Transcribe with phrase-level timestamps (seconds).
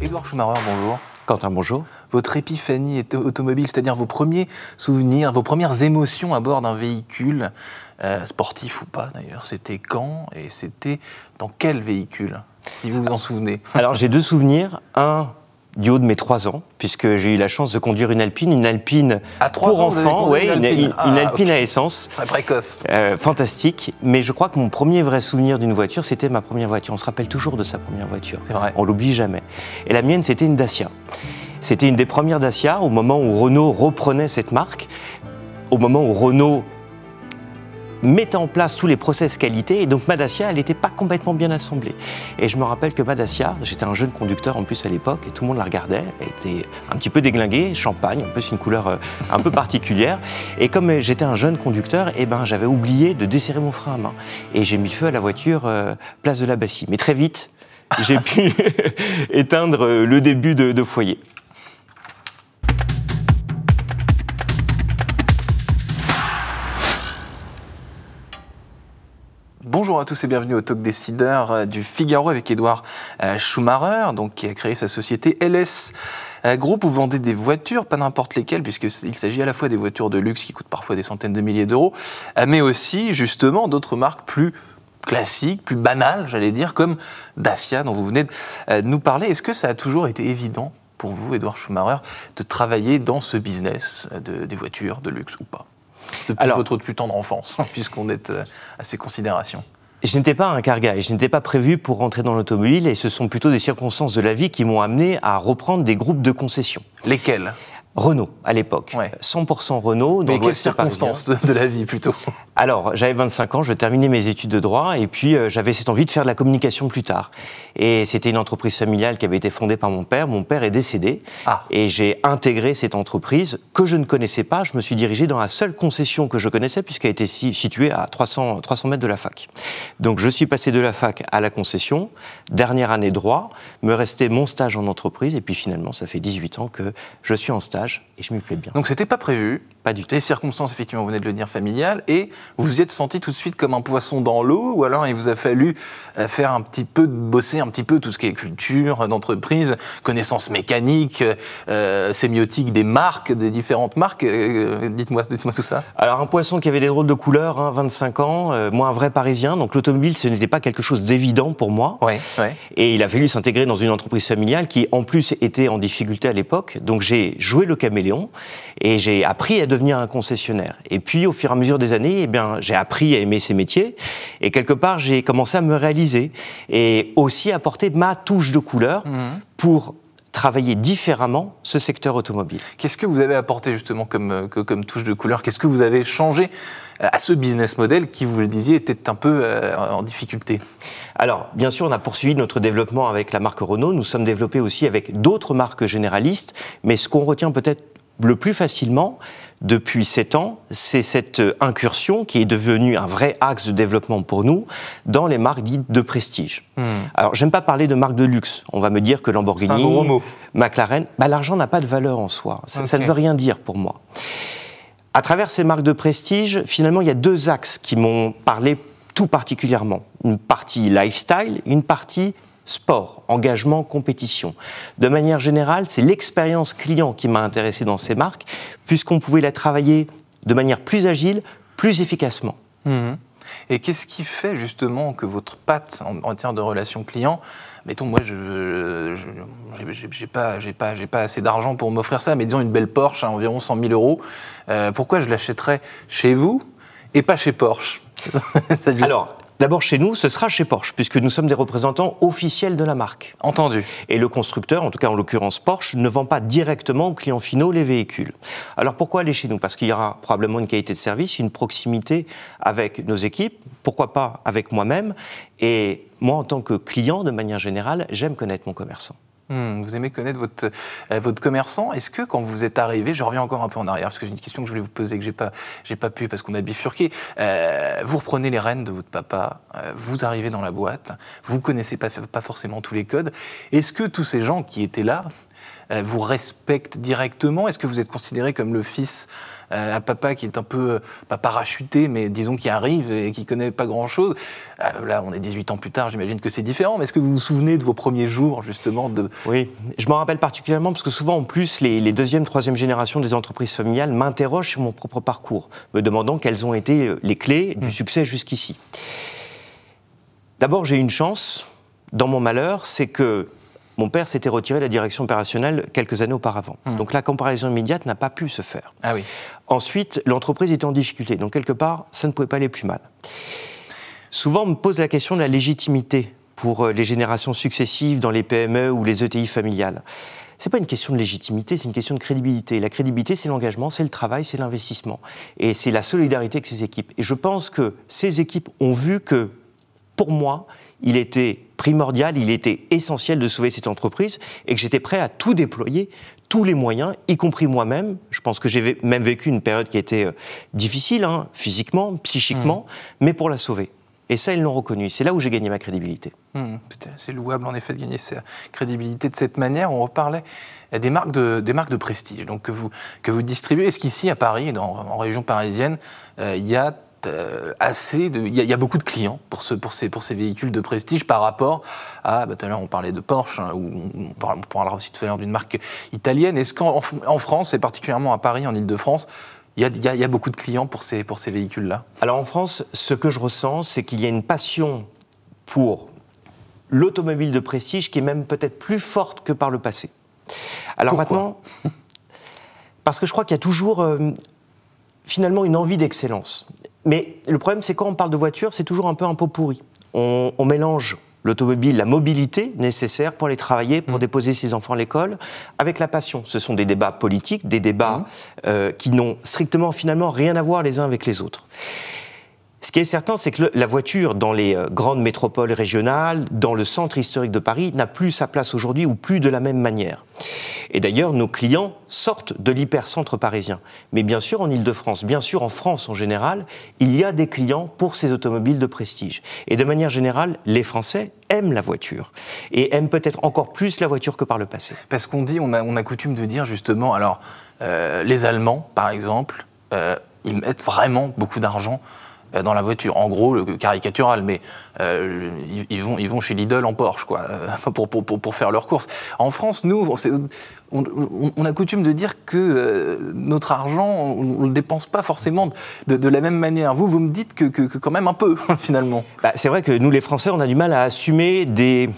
[0.00, 0.98] Édouard Schumacher, bonjour.
[1.26, 1.84] Quentin, bonjour.
[2.10, 7.52] Votre épiphanie est automobile, c'est-à-dire vos premiers souvenirs, vos premières émotions à bord d'un véhicule,
[8.02, 10.98] euh, sportif ou pas d'ailleurs, c'était quand et c'était
[11.38, 12.42] dans quel véhicule,
[12.78, 13.62] si vous vous en souvenez?
[13.74, 14.80] Alors j'ai deux souvenirs.
[14.94, 15.32] Un,
[15.76, 18.52] du haut de mes trois ans, puisque j'ai eu la chance de conduire une Alpine,
[18.52, 20.84] une Alpine À trois pour ans, enfants, ouais, une Alpine.
[20.86, 21.52] une- Ah, une Alpine ok.
[21.52, 22.08] à essence.
[22.14, 22.80] Très précoce.
[22.90, 26.68] Euh, fantastique, mais je crois que mon premier vrai souvenir d'une voiture, c'était ma première
[26.68, 26.92] voiture.
[26.94, 28.40] On se rappelle toujours de sa première voiture.
[28.44, 28.72] C'est vrai.
[28.76, 29.42] On l'oublie jamais.
[29.86, 30.90] Et la mienne, c'était une Dacia.
[31.60, 34.88] C'était une des premières Dacia au moment où Renault reprenait cette marque,
[35.70, 36.64] au moment où Renault
[38.02, 39.82] mettait en place tous les process qualité.
[39.82, 41.94] Et donc ma Dacia, elle n'était pas complètement bien assemblée.
[42.38, 45.20] Et je me rappelle que ma Dacia, j'étais un jeune conducteur en plus à l'époque,
[45.26, 48.50] et tout le monde la regardait, elle était un petit peu déglinguée, champagne, en plus
[48.50, 48.96] une couleur euh,
[49.30, 50.18] un peu particulière.
[50.58, 53.98] Et comme j'étais un jeune conducteur, eh ben, j'avais oublié de desserrer mon frein à
[53.98, 54.12] main.
[54.54, 56.86] Et j'ai mis le feu à la voiture euh, place de la Bassie.
[56.88, 57.50] Mais très vite,
[58.02, 58.52] j'ai pu
[59.30, 61.18] éteindre euh, le début de, de foyer.
[69.70, 72.82] Bonjour à tous et bienvenue au Talk Décideur euh, du Figaro avec Édouard
[73.22, 75.92] euh, Schumacher, donc, qui a créé sa société LS
[76.44, 76.82] euh, Group.
[76.82, 80.18] Vous vendez des voitures, pas n'importe lesquelles, puisqu'il s'agit à la fois des voitures de
[80.18, 81.92] luxe qui coûtent parfois des centaines de milliers d'euros,
[82.48, 84.52] mais aussi justement d'autres marques plus
[85.06, 86.96] classiques, plus banales, j'allais dire, comme
[87.36, 89.28] Dacia, dont vous venez de nous parler.
[89.28, 92.02] Est-ce que ça a toujours été évident pour vous, Édouard Schumacher,
[92.36, 95.66] de travailler dans ce business de- des voitures de luxe ou pas?
[96.28, 98.44] Depuis Alors- votre plus tendre enfance, puisqu'on est euh,
[98.78, 99.62] à ces considérations.
[100.02, 102.94] Je n'étais pas un car guy, je n'étais pas prévu pour rentrer dans l'automobile et
[102.94, 106.22] ce sont plutôt des circonstances de la vie qui m'ont amené à reprendre des groupes
[106.22, 106.82] de concessions.
[107.04, 107.52] Lesquels?
[107.96, 108.94] Renault, à l'époque.
[108.96, 109.10] Ouais.
[109.20, 110.22] 100% Renault.
[110.22, 112.14] Dans Mais quelles circonstances de la vie plutôt?
[112.62, 115.88] Alors, j'avais 25 ans, je terminais mes études de droit et puis euh, j'avais cette
[115.88, 117.30] envie de faire de la communication plus tard.
[117.74, 120.28] Et c'était une entreprise familiale qui avait été fondée par mon père.
[120.28, 121.64] Mon père est décédé Ah.
[121.70, 124.62] et j'ai intégré cette entreprise que je ne connaissais pas.
[124.62, 127.90] Je me suis dirigé dans la seule concession que je connaissais puisqu'elle était si- située
[127.92, 129.48] à 300, 300 mètres de la fac.
[129.98, 132.10] Donc, je suis passé de la fac à la concession.
[132.50, 133.48] Dernière année droit,
[133.80, 136.92] me restait mon stage en entreprise et puis finalement, ça fait 18 ans que
[137.22, 138.72] je suis en stage et je m'y plais bien.
[138.74, 139.62] Donc c'était pas prévu.
[139.82, 140.08] Pas du tout.
[140.14, 143.30] Des circonstances, effectivement, vous venez de le dire, familiales, et vous vous êtes senti tout
[143.30, 145.74] de suite comme un poisson dans l'eau, ou alors il vous a fallu
[146.18, 149.76] euh, faire un petit peu, bosser un petit peu tout ce qui est culture d'entreprise,
[150.02, 151.24] connaissances mécaniques,
[151.68, 154.24] euh, sémiotique des marques, des différentes marques.
[154.24, 155.84] Euh, dites-moi, dites-moi tout ça.
[155.96, 158.92] Alors un poisson qui avait des drôles de couleurs, hein, 25 ans, euh, moi un
[158.92, 161.98] vrai Parisien, donc l'automobile ce n'était pas quelque chose d'évident pour moi.
[162.02, 162.56] Ouais, ouais.
[162.76, 166.28] Et il a fallu s'intégrer dans une entreprise familiale qui en plus était en difficulté
[166.28, 166.78] à l'époque.
[166.80, 168.30] Donc j'ai joué le caméléon
[168.80, 170.76] et j'ai appris à devenir un concessionnaire.
[170.90, 173.40] Et puis au fur et à mesure des années, eh bien j'ai appris à aimer
[173.40, 173.96] ces métiers
[174.40, 176.32] et quelque part j'ai commencé à me réaliser
[176.68, 179.04] et aussi apporter ma touche de couleur
[179.56, 179.94] pour
[180.32, 182.60] travailler différemment ce secteur automobile.
[182.78, 185.42] Qu'est-ce que vous avez apporté justement comme, euh, comme touche de couleur?
[185.42, 186.50] Qu'est-ce que vous avez changé
[187.02, 190.60] euh, à ce business model qui, vous le disiez, était un peu euh, en difficulté?
[191.16, 193.92] Alors, bien sûr, on a poursuivi notre développement avec la marque Renault.
[193.92, 196.54] Nous sommes développés aussi avec d'autres marques généralistes.
[196.84, 197.82] Mais ce qu'on retient peut-être
[198.22, 199.18] le plus facilement
[199.60, 204.42] depuis sept ans, c'est cette incursion qui est devenue un vrai axe de développement pour
[204.42, 204.66] nous
[205.04, 206.64] dans les marques dites de prestige.
[207.14, 208.64] Alors, j'aime pas parler de marques de luxe.
[208.72, 210.22] On va me dire que Lamborghini, un gros mot.
[210.54, 212.62] McLaren, bah, l'argent n'a pas de valeur en soi.
[212.66, 214.00] Ça, ça ne veut rien dire pour moi.
[215.12, 218.78] À travers ces marques de prestige, finalement, il y a deux axes qui m'ont parlé
[219.14, 220.04] tout particulièrement.
[220.24, 222.34] Une partie lifestyle, une partie
[222.64, 224.54] sport, engagement, compétition.
[224.98, 228.44] De manière générale, c'est l'expérience client qui m'a intéressé dans ces marques,
[228.86, 230.06] puisqu'on pouvait la travailler
[230.46, 231.42] de manière plus agile,
[231.76, 232.56] plus efficacement.
[233.68, 237.40] Et qu'est-ce qui fait justement que votre patte en, en termes de relation client,
[237.84, 242.36] mettons moi je je- j'ai- pas j'ai pas j'ai pas assez d'argent pour m'offrir ça,
[242.36, 244.20] mais disons une belle Porsche à environ 100 000 euros,
[244.68, 246.62] euh, pourquoi je l'achèterais chez vous
[247.14, 248.02] et pas chez Porsche?
[248.86, 252.76] Juste- Alors, D'abord chez nous, ce sera chez Porsche, puisque nous sommes des représentants officiels
[252.76, 253.36] de la marque.
[253.40, 253.84] Entendu.
[254.08, 257.40] Et le constructeur, en tout cas en l'occurrence Porsche, ne vend pas directement aux clients
[257.40, 258.32] finaux les véhicules.
[258.78, 259.58] Alors pourquoi aller chez nous?
[259.58, 262.26] Parce qu'il y aura probablement une qualité de service, une proximité
[262.58, 265.14] avec nos équipes, pourquoi pas avec moi-même.
[265.60, 269.16] Et moi, en tant que client, de manière générale, j'aime connaître mon commerçant.
[269.50, 270.70] Hmm, vous aimez connaître votre,
[271.10, 271.92] euh, votre commerçant.
[271.92, 274.26] Est-ce que quand vous êtes arrivé, je reviens encore un peu en arrière, parce que
[274.26, 275.50] j'ai une question que je voulais vous poser que j'ai pas,
[275.82, 277.10] j'ai pas pu parce qu'on a bifurqué.
[277.40, 281.58] Euh, vous reprenez les rênes de votre papa, euh, vous arrivez dans la boîte, vous
[281.58, 282.10] connaissez pas,
[282.40, 283.32] forcément tous les codes.
[283.72, 285.24] Est-ce que tous ces gens qui étaient là
[286.02, 287.66] vous respectent directement?
[287.66, 289.26] Est-ce que vous êtes considéré comme le fils
[289.72, 293.30] euh, à papa qui est un peu, euh, pas parachuté, mais disons qui arrive et
[293.30, 294.34] qui connaît pas grand-chose?
[295.04, 297.32] Là, on est 18 ans plus tard, j'imagine que c'est différent, mais est-ce que vous
[297.32, 299.28] vous souvenez de vos premiers jours, justement de...
[299.46, 303.20] Oui, je m'en rappelle particulièrement parce que souvent, en plus, les, les deuxième, troisième générations
[303.20, 307.76] des entreprises familiales m'interrogent sur mon propre parcours, me demandant quelles ont été les clés
[307.76, 307.92] du mmh.
[307.92, 308.76] succès jusqu'ici.
[310.58, 311.66] D'abord, j'ai une chance
[312.12, 313.48] dans mon malheur, c'est que
[313.96, 316.76] mon père s'était retiré de la direction opérationnelle quelques années auparavant.
[316.86, 316.96] Mmh.
[316.96, 318.94] Donc la comparaison immédiate n'a pas pu se faire.
[319.02, 319.24] Ah oui.
[319.66, 321.36] Ensuite, l'entreprise était en difficulté.
[321.36, 323.00] Donc quelque part, ça ne pouvait pas aller plus mal.
[324.30, 328.30] Souvent, on me pose la question de la légitimité pour euh, les générations successives dans
[328.30, 330.02] les PME ou les ETI familiales.
[330.58, 332.80] C'est pas une question de légitimité, c'est une question de crédibilité.
[332.80, 335.18] La crédibilité, c'est l'engagement, c'est le travail, c'est l'investissement.
[335.58, 337.12] Et c'est la solidarité avec ces équipes.
[337.16, 339.48] Et je pense que ces équipes ont vu que,
[340.16, 340.66] pour moi,
[341.02, 345.30] il était primordial, il était essentiel de sauver cette entreprise et que j'étais prêt à
[345.30, 346.10] tout déployer,
[346.50, 348.18] tous les moyens, y compris moi-même.
[348.30, 350.32] Je pense que j'ai même vécu une période qui était euh,
[350.74, 353.24] difficile, hein, physiquement, psychiquement, mmh.
[353.24, 353.90] mais pour la sauver.
[354.28, 355.08] Et ça, ils l'ont reconnu.
[355.08, 356.34] C'est là où j'ai gagné ma crédibilité.
[356.52, 356.76] Mmh,
[357.16, 358.42] c'est louable, en effet, de gagner sa
[358.72, 359.90] crédibilité de cette manière.
[359.90, 360.42] On reparlait
[360.92, 362.90] des marques de, des marques de prestige donc, que, vous,
[363.22, 363.86] que vous distribuez.
[363.86, 365.96] Est-ce qu'ici, à Paris, dans, en région parisienne,
[366.40, 366.94] euh, il y a
[367.26, 368.40] euh, assez de.
[368.40, 371.26] Il y, a beaucoup de clients pour, ce, pour, ces, pour ces véhicules de prestige
[371.26, 371.82] par rapport
[372.24, 372.46] à.
[372.46, 375.28] Bah, tout à l'heure, on parlait de Porsche, hein, ou on, parlera aussi tout à
[375.28, 375.78] l'heure d'une marque
[376.12, 376.56] italienne.
[376.56, 379.26] Est-ce qu'en en France, et particulièrement à Paris, en Ile-de-France,
[379.76, 382.04] il y, a, y, a, beaucoup de clients pour ces, pour ces véhicules-là?
[382.20, 385.06] Alors en France, ce que je ressens, c'est qu'il y a une passion
[385.66, 386.08] pour
[386.90, 390.10] l'automobile de prestige qui est même peut-être plus forte que par le passé.
[390.96, 391.60] Alors maintenant,
[393.04, 394.32] parce que je crois qu'il y a toujours euh,
[395.24, 396.66] finalement une envie d'excellence.
[397.04, 399.46] Mais le problème, c'est quand on parle de voiture, c'est toujours un peu un pot
[399.46, 399.82] pourri.
[400.12, 404.20] On, mélange l'automobile, la mobilité nécessaire pour aller travailler, pour mmh.
[404.20, 405.38] déposer ses enfants à l'école,
[405.78, 406.42] avec la passion.
[406.44, 408.24] Ce sont des débats politiques, des débats mmh.
[408.66, 411.66] euh, qui n'ont strictement finalement rien à voir les uns avec les autres.
[412.90, 416.74] Ce qui est certain, c'est que la voiture dans les euh, grandes métropoles régionales, dans
[416.74, 419.78] le centre historique de Paris, n'a plus sa place aujourd'hui ou plus de la même
[419.78, 420.24] manière.
[420.90, 423.78] Et d'ailleurs, nos clients sortent de l'hypercentre parisien.
[424.12, 426.66] Mais bien sûr, en Ile-de-France, bien sûr, en France en général,
[426.98, 429.40] il y a des clients pour ces automobiles de prestige.
[429.68, 432.32] Et de manière générale, les Français aiment la voiture.
[432.72, 434.96] Et aiment peut-être encore plus la voiture que par le passé.
[435.08, 437.38] Parce qu'on dit, on a, on a coutume de dire justement, alors,
[437.82, 439.64] euh, les Allemands, par exemple,
[439.94, 442.00] euh, ils mettent vraiment beaucoup d'argent
[442.52, 443.16] dans la voiture.
[443.16, 444.60] En gros, caricatural, mais
[445.00, 445.50] euh,
[445.88, 448.86] ils, vont, ils vont chez Lidl en Porsche, quoi, euh, pour, pour, pour, faire leurs
[448.86, 449.06] courses.
[449.38, 450.06] En France, nous,
[450.92, 451.04] on,
[451.56, 455.70] on, a coutume de dire que notre argent, on ne le dépense pas forcément
[456.06, 456.94] de, de, la même manière.
[456.94, 459.24] Vous, vous me dites que, que, quand même un peu, finalement.
[459.42, 462.10] Bah, c'est vrai que nous, les Français, on a du mal à assumer des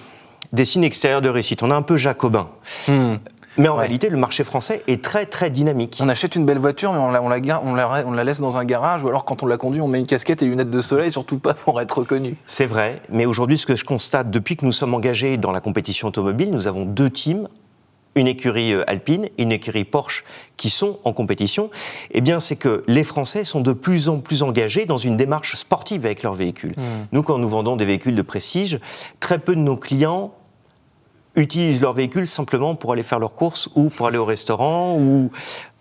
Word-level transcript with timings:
des 0.52 0.64
signes 0.64 0.84
extérieurs 0.84 1.22
de 1.22 1.28
réussite. 1.28 1.62
On 1.62 1.70
est 1.70 1.74
un 1.74 1.82
peu 1.82 1.96
jacobin. 1.96 2.48
Hmm. 2.86 3.14
Mais 3.58 3.68
en 3.68 3.76
réalité, 3.76 4.08
le 4.08 4.16
marché 4.16 4.44
français 4.44 4.82
est 4.86 5.04
très 5.04 5.26
très 5.26 5.50
dynamique. 5.50 5.98
On 6.00 6.08
achète 6.08 6.36
une 6.36 6.46
belle 6.46 6.58
voiture, 6.58 6.92
mais 6.92 6.98
on 6.98 7.10
la, 7.10 7.22
on 7.22 7.28
la, 7.28 7.62
on 7.62 7.74
la, 7.74 8.04
on 8.06 8.12
la 8.12 8.24
laisse 8.24 8.40
dans 8.40 8.56
un 8.56 8.64
garage, 8.64 9.04
ou 9.04 9.08
alors 9.08 9.24
quand 9.24 9.42
on 9.42 9.46
la 9.46 9.56
conduit, 9.56 9.80
on 9.80 9.88
met 9.88 9.98
une 9.98 10.06
casquette 10.06 10.42
et 10.42 10.46
lunettes 10.46 10.70
de 10.70 10.80
soleil, 10.80 11.12
surtout 11.12 11.38
pas 11.38 11.54
pour 11.54 11.80
être 11.80 11.98
reconnu. 11.98 12.36
C'est 12.46 12.66
vrai, 12.66 13.02
mais 13.10 13.26
aujourd'hui, 13.26 13.58
ce 13.58 13.66
que 13.66 13.76
je 13.76 13.84
constate, 13.84 14.30
depuis 14.30 14.56
que 14.56 14.64
nous 14.64 14.72
sommes 14.72 14.94
engagés 14.94 15.36
dans 15.36 15.52
la 15.52 15.60
compétition 15.60 16.08
automobile, 16.08 16.50
nous 16.50 16.66
avons 16.66 16.84
deux 16.84 17.10
teams 17.10 17.48
une 18.14 18.26
écurie 18.26 18.72
euh, 18.74 18.84
Alpine, 18.86 19.28
une 19.38 19.52
écurie 19.52 19.84
Porsche 19.84 20.24
qui 20.56 20.70
sont 20.70 20.98
en 21.04 21.12
compétition, 21.12 21.70
eh 22.10 22.20
bien, 22.20 22.40
c'est 22.40 22.56
que 22.56 22.84
les 22.86 23.04
Français 23.04 23.44
sont 23.44 23.60
de 23.60 23.72
plus 23.72 24.08
en 24.08 24.18
plus 24.18 24.42
engagés 24.42 24.84
dans 24.84 24.96
une 24.96 25.16
démarche 25.16 25.56
sportive 25.56 26.04
avec 26.04 26.22
leurs 26.22 26.34
véhicules. 26.34 26.74
Mmh. 26.76 26.82
Nous, 27.12 27.22
quand 27.22 27.38
nous 27.38 27.48
vendons 27.48 27.76
des 27.76 27.84
véhicules 27.84 28.14
de 28.14 28.22
prestige, 28.22 28.80
très 29.20 29.38
peu 29.38 29.54
de 29.54 29.60
nos 29.60 29.76
clients 29.76 30.32
utilisent 31.36 31.80
leur 31.80 31.92
véhicule 31.92 32.26
simplement 32.26 32.74
pour 32.74 32.92
aller 32.92 33.02
faire 33.02 33.18
leurs 33.18 33.34
courses 33.34 33.68
ou 33.74 33.88
pour 33.88 34.06
aller 34.06 34.18
au 34.18 34.24
restaurant 34.24 34.96
ou 34.98 35.30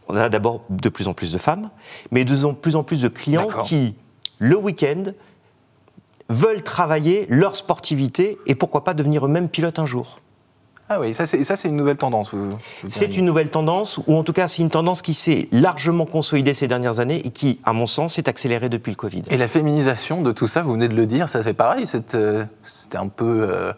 on 0.08 0.15
a 0.15 0.29
d'abord 0.29 0.63
de 0.70 0.89
plus 0.89 1.08
en 1.08 1.13
plus 1.13 1.31
de 1.31 1.38
femmes, 1.38 1.70
mais 2.12 2.25
de 2.25 2.51
plus 2.53 2.75
en 2.75 2.84
plus 2.84 3.01
de 3.01 3.08
clients 3.08 3.48
qui, 3.65 3.96
le 4.39 4.58
week-end, 4.58 5.03
veulent 6.29 6.63
travailler 6.63 7.25
leur 7.29 7.55
sportivité 7.55 8.38
et 8.46 8.55
pourquoi 8.55 8.84
pas 8.84 8.93
devenir 8.93 9.25
eux-mêmes 9.25 9.50
pilotes 9.50 9.79
un 9.79 9.86
jour. 9.86 10.20
Ah 10.93 11.00
oui, 11.00 11.13
ça 11.13 11.25
c'est 11.25 11.67
une 11.69 11.77
nouvelle 11.77 11.95
tendance. 11.95 12.33
C'est 12.89 13.15
une 13.15 13.24
nouvelle 13.24 13.50
tendance, 13.50 14.01
ou 14.07 14.15
en 14.17 14.24
tout 14.24 14.33
cas 14.33 14.50
c'est 14.50 14.62
une 14.62 14.69
tendance 14.69 15.01
qui 15.01 15.13
s'est 15.13 15.48
largement 15.53 16.05
consolidée 16.05 16.53
ces 16.53 16.67
dernières 16.67 17.00
années 17.00 17.25
et 17.25 17.29
qui, 17.29 17.62
à 17.63 17.71
mon 17.71 17.86
sens, 17.86 18.15
s'est 18.15 18.27
accélérée 18.27 18.67
depuis 18.67 18.89
le 18.89 18.98
Covid. 18.98 19.24
Et 19.29 19.38
la 19.38 19.48
féminisation 19.48 20.21
de 20.21 20.33
tout 20.33 20.48
ça, 20.48 20.63
vous 20.63 20.74
venez 20.74 20.89
de 20.89 20.95
le 20.95 21.05
dire, 21.05 21.29
ça 21.29 21.41
c'est 21.43 21.53
pareil, 21.53 21.88
c'était 21.88 22.17
euh, 22.17 22.43
un 22.95 23.07
peu... 23.07 23.48
Euh, 23.50 23.71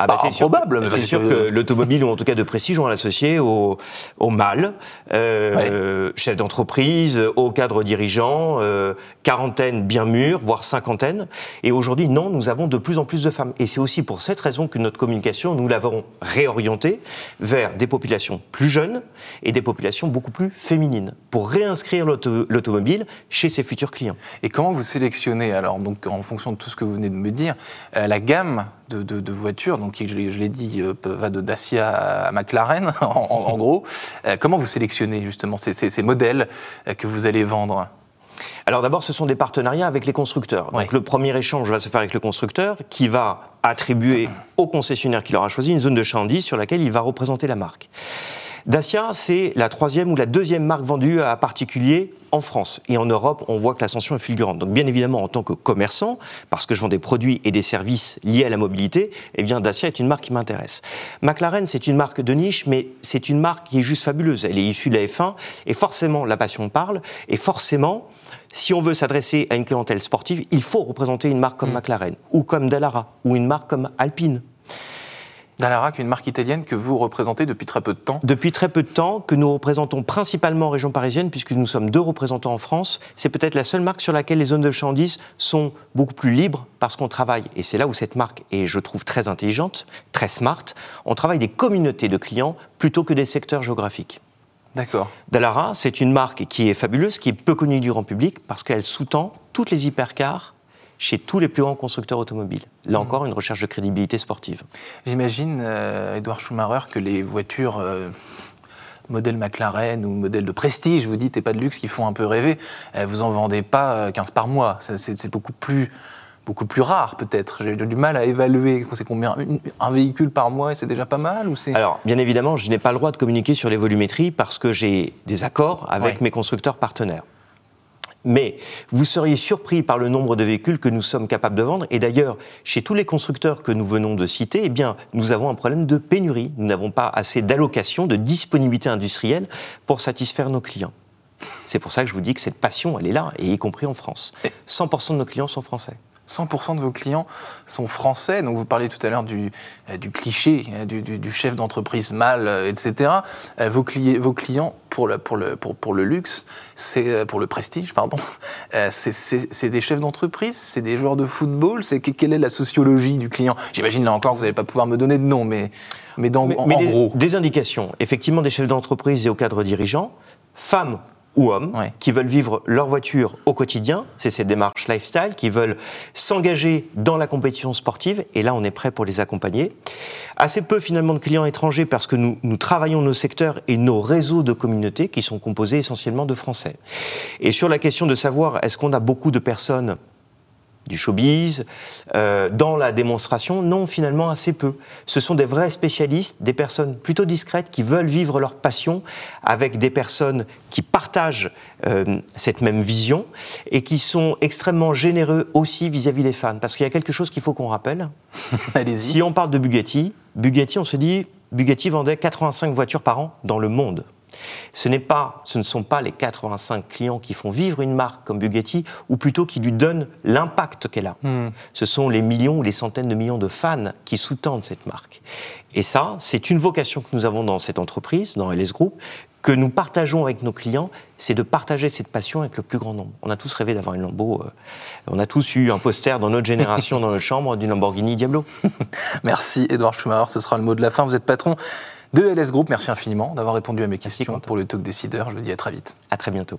ah 0.00 0.06
bah, 0.06 0.18
c'est 0.22 0.30
probable. 0.30 0.88
C'est 0.90 1.00
sûr 1.00 1.20
que, 1.20 1.48
l'automobile, 1.48 2.04
ou 2.04 2.08
en 2.08 2.14
tout 2.14 2.22
cas 2.22 2.36
de 2.36 2.42
prestige, 2.44 2.78
on 2.78 2.86
l'associer 2.86 3.40
au, 3.40 3.78
au 4.18 4.30
mâle, 4.30 4.74
euh, 5.12 6.12
chef 6.14 6.36
d'entreprise, 6.36 7.20
au 7.34 7.50
cadre 7.50 7.82
dirigeant, 7.82 8.58
euh, 8.60 8.94
quarantaine 9.24 9.82
bien 9.82 10.04
mûre, 10.04 10.38
voire 10.40 10.62
cinquantaine. 10.62 11.26
Et 11.64 11.72
aujourd'hui, 11.72 12.06
non, 12.06 12.30
nous 12.30 12.48
avons 12.48 12.68
de 12.68 12.78
plus 12.78 12.98
en 12.98 13.04
plus 13.04 13.24
de 13.24 13.30
femmes. 13.30 13.54
Et 13.58 13.66
c'est 13.66 13.80
aussi 13.80 14.04
pour 14.04 14.22
cette 14.22 14.38
raison 14.38 14.68
que 14.68 14.78
notre 14.78 14.98
communication, 14.98 15.56
nous 15.56 15.66
l'avons 15.66 16.04
réorientée 16.22 16.47
vers 17.40 17.74
des 17.74 17.86
populations 17.86 18.40
plus 18.52 18.68
jeunes 18.68 19.02
et 19.42 19.52
des 19.52 19.62
populations 19.62 20.08
beaucoup 20.08 20.30
plus 20.30 20.50
féminines, 20.50 21.14
pour 21.30 21.50
réinscrire 21.50 22.06
l'automobile 22.06 23.06
chez 23.30 23.48
ses 23.48 23.62
futurs 23.62 23.90
clients. 23.90 24.16
Et 24.42 24.48
comment 24.48 24.72
vous 24.72 24.82
sélectionnez, 24.82 25.52
alors, 25.52 25.78
donc, 25.78 26.06
en 26.06 26.22
fonction 26.22 26.52
de 26.52 26.56
tout 26.56 26.70
ce 26.70 26.76
que 26.76 26.84
vous 26.84 26.94
venez 26.94 27.10
de 27.10 27.14
me 27.14 27.30
dire, 27.30 27.54
euh, 27.96 28.06
la 28.06 28.20
gamme 28.20 28.66
de, 28.88 29.32
voitures, 29.32 29.78
donc 29.78 30.02
je 30.04 30.14
l'ai 30.14 30.48
dit, 30.48 30.80
euh, 30.80 30.94
va 31.04 31.30
de 31.30 31.40
Dacia 31.40 31.88
à 31.88 32.32
McLaren, 32.32 32.92
en, 33.00 33.56
gros. 33.56 33.82
Euh, 34.26 34.36
comment 34.38 34.58
vous 34.58 34.66
sélectionnez 34.66 35.24
justement 35.24 35.56
ces, 35.56 36.02
modèles 36.02 36.48
que 36.96 37.06
vous 37.06 37.26
allez 37.26 37.44
vendre? 37.44 37.88
Alors 38.66 38.82
d'abord, 38.82 39.02
ce 39.02 39.12
sont 39.12 39.26
des 39.26 39.34
partenariats 39.34 39.86
avec 39.86 40.06
les 40.06 40.12
constructeurs. 40.12 40.72
Donc 40.72 40.92
le 40.92 41.00
premier 41.00 41.36
échange 41.36 41.70
va 41.70 41.80
se 41.80 41.88
faire 41.88 42.00
avec 42.00 42.14
le 42.14 42.20
constructeur 42.20 42.76
qui 42.90 43.08
va 43.08 43.52
attribuer 43.62 44.28
au 44.56 44.66
concessionnaire 44.66 45.22
qui 45.22 45.32
l'aura 45.32 45.48
choisi 45.48 45.72
une 45.72 45.80
zone 45.80 45.94
de 45.94 46.02
chandise 46.02 46.44
sur 46.44 46.56
laquelle 46.56 46.82
il 46.82 46.92
va 46.92 47.00
représenter 47.00 47.46
la 47.46 47.56
marque. 47.56 47.88
Dacia, 48.68 49.08
c'est 49.12 49.54
la 49.56 49.70
troisième 49.70 50.12
ou 50.12 50.14
la 50.14 50.26
deuxième 50.26 50.62
marque 50.62 50.82
vendue 50.82 51.22
à 51.22 51.34
particuliers 51.38 52.10
en 52.32 52.42
France. 52.42 52.82
Et 52.86 52.98
en 52.98 53.06
Europe, 53.06 53.46
on 53.48 53.56
voit 53.56 53.74
que 53.74 53.80
l'ascension 53.80 54.14
est 54.14 54.18
fulgurante. 54.18 54.58
Donc 54.58 54.74
bien 54.74 54.86
évidemment, 54.86 55.22
en 55.22 55.28
tant 55.28 55.42
que 55.42 55.54
commerçant, 55.54 56.18
parce 56.50 56.66
que 56.66 56.74
je 56.74 56.82
vends 56.82 56.88
des 56.88 56.98
produits 56.98 57.40
et 57.44 57.50
des 57.50 57.62
services 57.62 58.20
liés 58.24 58.44
à 58.44 58.50
la 58.50 58.58
mobilité, 58.58 59.10
eh 59.36 59.42
bien 59.42 59.62
Dacia 59.62 59.88
est 59.88 59.98
une 59.98 60.06
marque 60.06 60.24
qui 60.24 60.34
m'intéresse. 60.34 60.82
McLaren, 61.22 61.64
c'est 61.64 61.86
une 61.86 61.96
marque 61.96 62.20
de 62.20 62.34
niche, 62.34 62.66
mais 62.66 62.88
c'est 63.00 63.30
une 63.30 63.40
marque 63.40 63.68
qui 63.68 63.78
est 63.78 63.82
juste 63.82 64.04
fabuleuse. 64.04 64.44
Elle 64.44 64.58
est 64.58 64.66
issue 64.66 64.90
de 64.90 64.96
la 64.96 65.06
F1, 65.06 65.32
et 65.64 65.72
forcément, 65.72 66.26
la 66.26 66.36
passion 66.36 66.68
parle, 66.68 67.00
et 67.28 67.38
forcément, 67.38 68.08
si 68.52 68.74
on 68.74 68.82
veut 68.82 68.92
s'adresser 68.92 69.46
à 69.48 69.56
une 69.56 69.64
clientèle 69.64 70.00
sportive, 70.00 70.44
il 70.50 70.62
faut 70.62 70.84
représenter 70.84 71.30
une 71.30 71.40
marque 71.40 71.58
comme 71.58 71.70
mm. 71.70 71.74
McLaren, 71.74 72.14
ou 72.32 72.42
comme 72.42 72.68
Dallara, 72.68 73.14
ou 73.24 73.34
une 73.34 73.46
marque 73.46 73.70
comme 73.70 73.88
Alpine. 73.96 74.42
Est 75.60 75.98
une 75.98 76.06
marque 76.06 76.26
italienne 76.28 76.64
que 76.64 76.76
vous 76.76 76.98
représentez 76.98 77.44
depuis 77.44 77.66
très 77.66 77.80
peu 77.80 77.92
de 77.92 77.98
temps 77.98 78.20
Depuis 78.22 78.52
très 78.52 78.68
peu 78.68 78.82
de 78.84 78.88
temps, 78.88 79.20
que 79.20 79.34
nous 79.34 79.52
représentons 79.52 80.04
principalement 80.04 80.68
en 80.68 80.70
région 80.70 80.92
parisienne, 80.92 81.30
puisque 81.30 81.50
nous 81.50 81.66
sommes 81.66 81.90
deux 81.90 82.00
représentants 82.00 82.52
en 82.52 82.58
France. 82.58 83.00
C'est 83.16 83.28
peut-être 83.28 83.54
la 83.54 83.64
seule 83.64 83.80
marque 83.80 84.00
sur 84.00 84.12
laquelle 84.12 84.38
les 84.38 84.44
zones 84.44 84.60
de 84.60 84.70
chandise 84.70 85.18
sont 85.36 85.72
beaucoup 85.96 86.14
plus 86.14 86.32
libres, 86.32 86.66
parce 86.78 86.94
qu'on 86.94 87.08
travaille, 87.08 87.44
et 87.56 87.64
c'est 87.64 87.76
là 87.76 87.88
où 87.88 87.92
cette 87.92 88.14
marque 88.14 88.44
est, 88.52 88.66
je 88.66 88.78
trouve, 88.78 89.04
très 89.04 89.26
intelligente, 89.26 89.86
très 90.12 90.28
smart, 90.28 90.64
on 91.04 91.16
travaille 91.16 91.40
des 91.40 91.48
communautés 91.48 92.08
de 92.08 92.16
clients 92.18 92.54
plutôt 92.78 93.02
que 93.02 93.14
des 93.14 93.24
secteurs 93.24 93.62
géographiques. 93.62 94.20
D'accord. 94.76 95.10
Dallara, 95.32 95.72
c'est 95.74 96.00
une 96.00 96.12
marque 96.12 96.46
qui 96.46 96.68
est 96.68 96.74
fabuleuse, 96.74 97.18
qui 97.18 97.30
est 97.30 97.32
peu 97.32 97.56
connue 97.56 97.80
du 97.80 97.90
grand 97.90 98.04
public, 98.04 98.38
parce 98.46 98.62
qu'elle 98.62 98.84
sous-tend 98.84 99.32
toutes 99.52 99.70
les 99.72 99.86
hypercars 99.86 100.54
chez 100.98 101.18
tous 101.18 101.38
les 101.38 101.48
plus 101.48 101.62
grands 101.62 101.76
constructeurs 101.76 102.18
automobiles. 102.18 102.64
Là 102.84 102.98
hmm. 102.98 103.02
encore, 103.02 103.24
une 103.24 103.32
recherche 103.32 103.60
de 103.60 103.66
crédibilité 103.66 104.18
sportive. 104.18 104.62
J'imagine, 105.06 105.60
euh, 105.62 106.16
Edouard 106.16 106.40
Schumacher, 106.40 106.86
que 106.90 106.98
les 106.98 107.22
voitures 107.22 107.78
euh, 107.78 108.10
modèle 109.08 109.36
McLaren 109.36 110.04
ou 110.04 110.10
modèle 110.10 110.44
de 110.44 110.52
prestige, 110.52 111.06
vous 111.06 111.16
dites, 111.16 111.36
et 111.36 111.42
pas 111.42 111.52
de 111.52 111.58
luxe, 111.58 111.78
qui 111.78 111.88
font 111.88 112.06
un 112.06 112.12
peu 112.12 112.26
rêver, 112.26 112.58
euh, 112.96 113.06
vous 113.06 113.22
en 113.22 113.30
vendez 113.30 113.62
pas 113.62 114.12
15 114.12 114.32
par 114.32 114.48
mois. 114.48 114.78
C'est 114.80 115.30
beaucoup 115.30 115.52
plus 115.52 115.90
beaucoup 116.46 116.64
plus 116.64 116.80
rare 116.80 117.16
peut-être. 117.16 117.62
J'ai 117.62 117.76
du 117.76 117.94
mal 117.94 118.16
à 118.16 118.24
évaluer. 118.24 118.86
C'est 118.94 119.04
combien 119.04 119.36
Un 119.80 119.90
véhicule 119.90 120.30
par 120.30 120.50
mois 120.50 120.72
et 120.72 120.74
c'est 120.74 120.86
déjà 120.86 121.04
pas 121.04 121.18
mal 121.18 121.46
ou 121.46 121.54
Alors, 121.74 122.00
bien 122.06 122.16
évidemment, 122.16 122.56
je 122.56 122.70
n'ai 122.70 122.78
pas 122.78 122.90
le 122.90 122.96
droit 122.96 123.12
de 123.12 123.18
communiquer 123.18 123.52
sur 123.52 123.68
les 123.68 123.76
volumétries 123.76 124.30
parce 124.30 124.58
que 124.58 124.72
j'ai 124.72 125.12
des 125.26 125.44
accords 125.44 125.86
avec 125.90 126.22
mes 126.22 126.30
constructeurs 126.30 126.76
partenaires. 126.76 127.22
Mais 128.28 128.58
vous 128.90 129.06
seriez 129.06 129.36
surpris 129.36 129.82
par 129.82 129.96
le 129.96 130.10
nombre 130.10 130.36
de 130.36 130.44
véhicules 130.44 130.78
que 130.78 130.90
nous 130.90 131.00
sommes 131.00 131.28
capables 131.28 131.56
de 131.56 131.62
vendre. 131.62 131.86
Et 131.88 131.98
d'ailleurs, 131.98 132.36
chez 132.62 132.82
tous 132.82 132.92
les 132.92 133.06
constructeurs 133.06 133.62
que 133.62 133.72
nous 133.72 133.86
venons 133.86 134.16
de 134.16 134.26
citer, 134.26 134.60
eh 134.64 134.68
bien, 134.68 134.98
nous 135.14 135.32
avons 135.32 135.48
un 135.48 135.54
problème 135.54 135.86
de 135.86 135.96
pénurie. 135.96 136.52
Nous 136.58 136.66
n'avons 136.66 136.90
pas 136.90 137.08
assez 137.08 137.40
d'allocation, 137.40 138.06
de 138.06 138.16
disponibilité 138.16 138.90
industrielle 138.90 139.48
pour 139.86 140.02
satisfaire 140.02 140.50
nos 140.50 140.60
clients. 140.60 140.92
C'est 141.66 141.78
pour 141.78 141.90
ça 141.90 142.02
que 142.02 142.08
je 142.08 142.14
vous 142.14 142.20
dis 142.20 142.34
que 142.34 142.40
cette 142.42 142.56
passion, 142.56 142.98
elle 142.98 143.06
est 143.06 143.12
là, 143.12 143.32
et 143.38 143.46
y 143.46 143.56
compris 143.56 143.86
en 143.86 143.94
France. 143.94 144.32
100% 144.66 145.12
de 145.12 145.18
nos 145.18 145.24
clients 145.24 145.46
sont 145.46 145.62
français. 145.62 145.94
100% 146.28 146.76
de 146.76 146.80
vos 146.80 146.90
clients 146.90 147.26
sont 147.66 147.86
français. 147.86 148.42
Donc 148.42 148.56
vous 148.56 148.64
parliez 148.64 148.88
tout 148.88 149.04
à 149.06 149.10
l'heure 149.10 149.22
du, 149.22 149.50
euh, 149.90 149.96
du, 149.96 150.10
cliché, 150.10 150.64
hein, 150.74 150.86
du, 150.86 151.02
du, 151.02 151.32
chef 151.32 151.54
d'entreprise 151.54 152.12
mâle, 152.12 152.46
euh, 152.46 152.68
etc. 152.68 153.10
Euh, 153.60 153.70
vos, 153.70 153.84
vos 154.18 154.32
clients 154.32 154.74
pour 154.90 155.08
le, 155.08 155.18
pour 155.18 155.36
le, 155.36 155.56
pour, 155.56 155.74
pour 155.74 155.94
le 155.94 156.04
luxe, 156.04 156.46
c'est 156.74 157.26
pour 157.26 157.40
le 157.40 157.46
prestige, 157.46 157.94
pardon. 157.94 158.16
C'est 158.90 159.70
des 159.70 159.80
chefs 159.80 160.00
d'entreprise, 160.00 160.56
c'est 160.56 160.82
des 160.82 160.98
joueurs 160.98 161.16
de 161.16 161.24
football. 161.24 161.84
C'est 161.84 162.00
quelle 162.00 162.32
est 162.32 162.38
la 162.38 162.48
sociologie 162.48 163.18
du 163.18 163.28
client? 163.28 163.54
J'imagine 163.72 164.04
là 164.04 164.12
encore 164.12 164.32
que 164.32 164.38
vous 164.38 164.42
n'allez 164.42 164.54
pas 164.54 164.64
pouvoir 164.64 164.86
me 164.86 164.96
donner 164.96 165.18
de 165.18 165.22
nom, 165.22 165.44
mais 165.44 165.70
mais, 166.16 166.30
dans, 166.30 166.50
en, 166.50 166.66
gros 166.66 167.12
des 167.14 167.36
indications. 167.36 167.92
Effectivement, 168.00 168.42
des 168.42 168.50
chefs 168.50 168.66
d'entreprise 168.66 169.24
et 169.24 169.28
au 169.28 169.34
cadre 169.34 169.62
dirigeant, 169.62 170.12
femmes 170.54 170.98
ou 171.38 171.52
hommes 171.52 171.72
qui 172.00 172.10
veulent 172.10 172.26
vivre 172.26 172.62
leur 172.66 172.88
voiture 172.88 173.36
au 173.46 173.54
quotidien, 173.54 174.04
c'est 174.16 174.30
cette 174.30 174.48
démarche 174.48 174.88
lifestyle, 174.88 175.34
qui 175.36 175.50
veulent 175.50 175.76
s'engager 176.12 176.88
dans 176.94 177.16
la 177.16 177.28
compétition 177.28 177.72
sportive, 177.72 178.24
et 178.34 178.42
là 178.42 178.54
on 178.54 178.64
est 178.64 178.72
prêt 178.72 178.90
pour 178.90 179.04
les 179.04 179.20
accompagner. 179.20 179.72
Assez 180.36 180.62
peu 180.62 180.80
finalement 180.80 181.14
de 181.14 181.20
clients 181.20 181.44
étrangers 181.44 181.86
parce 181.86 182.08
que 182.08 182.16
nous, 182.16 182.38
nous 182.42 182.56
travaillons 182.56 183.02
nos 183.02 183.14
secteurs 183.14 183.60
et 183.68 183.76
nos 183.76 184.00
réseaux 184.00 184.42
de 184.42 184.52
communautés 184.52 185.08
qui 185.08 185.22
sont 185.22 185.38
composés 185.38 185.78
essentiellement 185.78 186.26
de 186.26 186.34
Français. 186.34 186.74
Et 187.38 187.52
sur 187.52 187.68
la 187.68 187.78
question 187.78 188.06
de 188.06 188.16
savoir 188.16 188.58
est-ce 188.64 188.76
qu'on 188.76 188.92
a 188.92 189.00
beaucoup 189.00 189.30
de 189.30 189.38
personnes 189.38 189.96
du 190.86 190.96
showbiz, 190.96 191.64
euh, 192.14 192.48
dans 192.48 192.76
la 192.76 192.92
démonstration 192.92 193.62
Non, 193.62 193.86
finalement, 193.86 194.30
assez 194.30 194.52
peu. 194.52 194.74
Ce 195.06 195.20
sont 195.20 195.34
des 195.34 195.44
vrais 195.44 195.70
spécialistes, 195.70 196.36
des 196.40 196.52
personnes 196.52 196.96
plutôt 196.96 197.24
discrètes 197.24 197.70
qui 197.70 197.82
veulent 197.82 198.08
vivre 198.08 198.40
leur 198.40 198.54
passion 198.54 199.02
avec 199.42 199.78
des 199.78 199.90
personnes 199.90 200.46
qui 200.70 200.82
partagent 200.82 201.50
euh, 201.86 202.20
cette 202.36 202.60
même 202.60 202.82
vision 202.82 203.26
et 203.70 203.82
qui 203.82 203.98
sont 203.98 204.36
extrêmement 204.40 204.94
généreux 204.94 205.50
aussi 205.54 205.90
vis-à-vis 205.90 206.22
des 206.22 206.32
fans. 206.32 206.58
Parce 206.58 206.76
qu'il 206.76 206.84
y 206.84 206.86
a 206.86 206.90
quelque 206.90 207.12
chose 207.12 207.30
qu'il 207.30 207.42
faut 207.42 207.54
qu'on 207.54 207.68
rappelle. 207.68 208.08
si 208.96 209.22
on 209.22 209.32
parle 209.32 209.50
de 209.50 209.58
Bugatti, 209.58 210.12
Bugatti, 210.34 210.78
on 210.78 210.84
se 210.84 210.96
dit, 210.96 211.26
Bugatti 211.52 211.90
vendait 211.90 212.16
85 212.16 212.72
voitures 212.72 213.02
par 213.02 213.18
an 213.18 213.34
dans 213.44 213.58
le 213.58 213.68
monde. 213.68 214.04
Ce, 214.72 214.88
pas, 214.98 215.42
ce 215.44 215.58
ne 215.58 215.62
sont 215.62 215.82
pas 215.82 216.02
les 216.02 216.12
85 216.12 216.88
clients 216.88 217.18
qui 217.18 217.34
font 217.34 217.50
vivre 217.50 217.80
une 217.80 217.94
marque 217.94 218.24
comme 218.26 218.38
Bugatti, 218.38 218.84
ou 219.08 219.16
plutôt 219.16 219.46
qui 219.46 219.60
lui 219.60 219.72
donnent 219.72 220.08
l'impact 220.24 220.88
qu'elle 220.88 221.06
a. 221.06 221.16
Hmm. 221.22 221.48
Ce 221.72 221.86
sont 221.86 222.08
les 222.08 222.22
millions 222.22 222.58
ou 222.58 222.62
les 222.62 222.72
centaines 222.72 223.08
de 223.08 223.14
millions 223.14 223.38
de 223.38 223.48
fans 223.48 223.92
qui 224.04 224.18
sous-tendent 224.18 224.64
cette 224.64 224.86
marque. 224.86 225.22
Et 225.74 225.82
ça, 225.82 226.16
c'est 226.18 226.50
une 226.50 226.58
vocation 226.58 227.00
que 227.00 227.08
nous 227.12 227.24
avons 227.24 227.44
dans 227.44 227.58
cette 227.58 227.78
entreprise, 227.78 228.34
dans 228.36 228.50
LS 228.50 228.72
Group, 228.72 228.94
que 229.42 229.52
nous 229.52 229.68
partageons 229.68 230.24
avec 230.24 230.42
nos 230.42 230.52
clients, 230.52 230.90
c'est 231.16 231.34
de 231.34 231.42
partager 231.42 231.88
cette 231.88 232.08
passion 232.08 232.40
avec 232.40 232.56
le 232.56 232.62
plus 232.62 232.78
grand 232.78 232.92
nombre. 232.92 233.12
On 233.22 233.30
a 233.30 233.36
tous 233.36 233.52
rêvé 233.54 233.74
d'avoir 233.74 233.94
une 233.94 234.02
Lambo. 234.02 234.42
Euh, 234.42 234.50
on 235.06 235.18
a 235.18 235.26
tous 235.26 235.54
eu 235.54 235.70
un 235.70 235.78
poster 235.78 236.18
dans 236.18 236.30
notre 236.30 236.46
génération, 236.46 237.00
dans 237.00 237.10
notre 237.10 237.22
chambre, 237.22 237.56
d'une 237.56 237.70
Lamborghini 237.70 238.16
Diablo. 238.16 238.44
Merci 239.24 239.66
Edouard 239.70 239.94
Schumacher, 239.94 240.32
ce 240.32 240.40
sera 240.40 240.58
le 240.58 240.64
mot 240.64 240.74
de 240.74 240.82
la 240.82 240.90
fin. 240.90 241.04
Vous 241.04 241.14
êtes 241.14 241.24
patron 241.24 241.54
de 242.14 242.22
LS 242.22 242.50
Group. 242.50 242.70
Merci 242.70 242.90
infiniment 242.90 243.34
d'avoir 243.34 243.54
répondu 243.54 243.82
à 243.82 243.86
mes 243.86 243.98
questions 243.98 244.40
pour 244.40 244.56
le 244.56 244.64
Talk 244.64 244.82
Décideur. 244.82 245.30
Je 245.30 245.36
vous 245.36 245.42
dis 245.42 245.52
à 245.52 245.56
très 245.56 245.70
vite. 245.70 245.94
À 246.10 246.16
très 246.16 246.30
bientôt. 246.30 246.58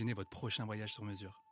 imaginer 0.00 0.14
votre 0.14 0.30
prochain 0.30 0.64
voyage 0.64 0.94
sur 0.94 1.04
mesure. 1.04 1.44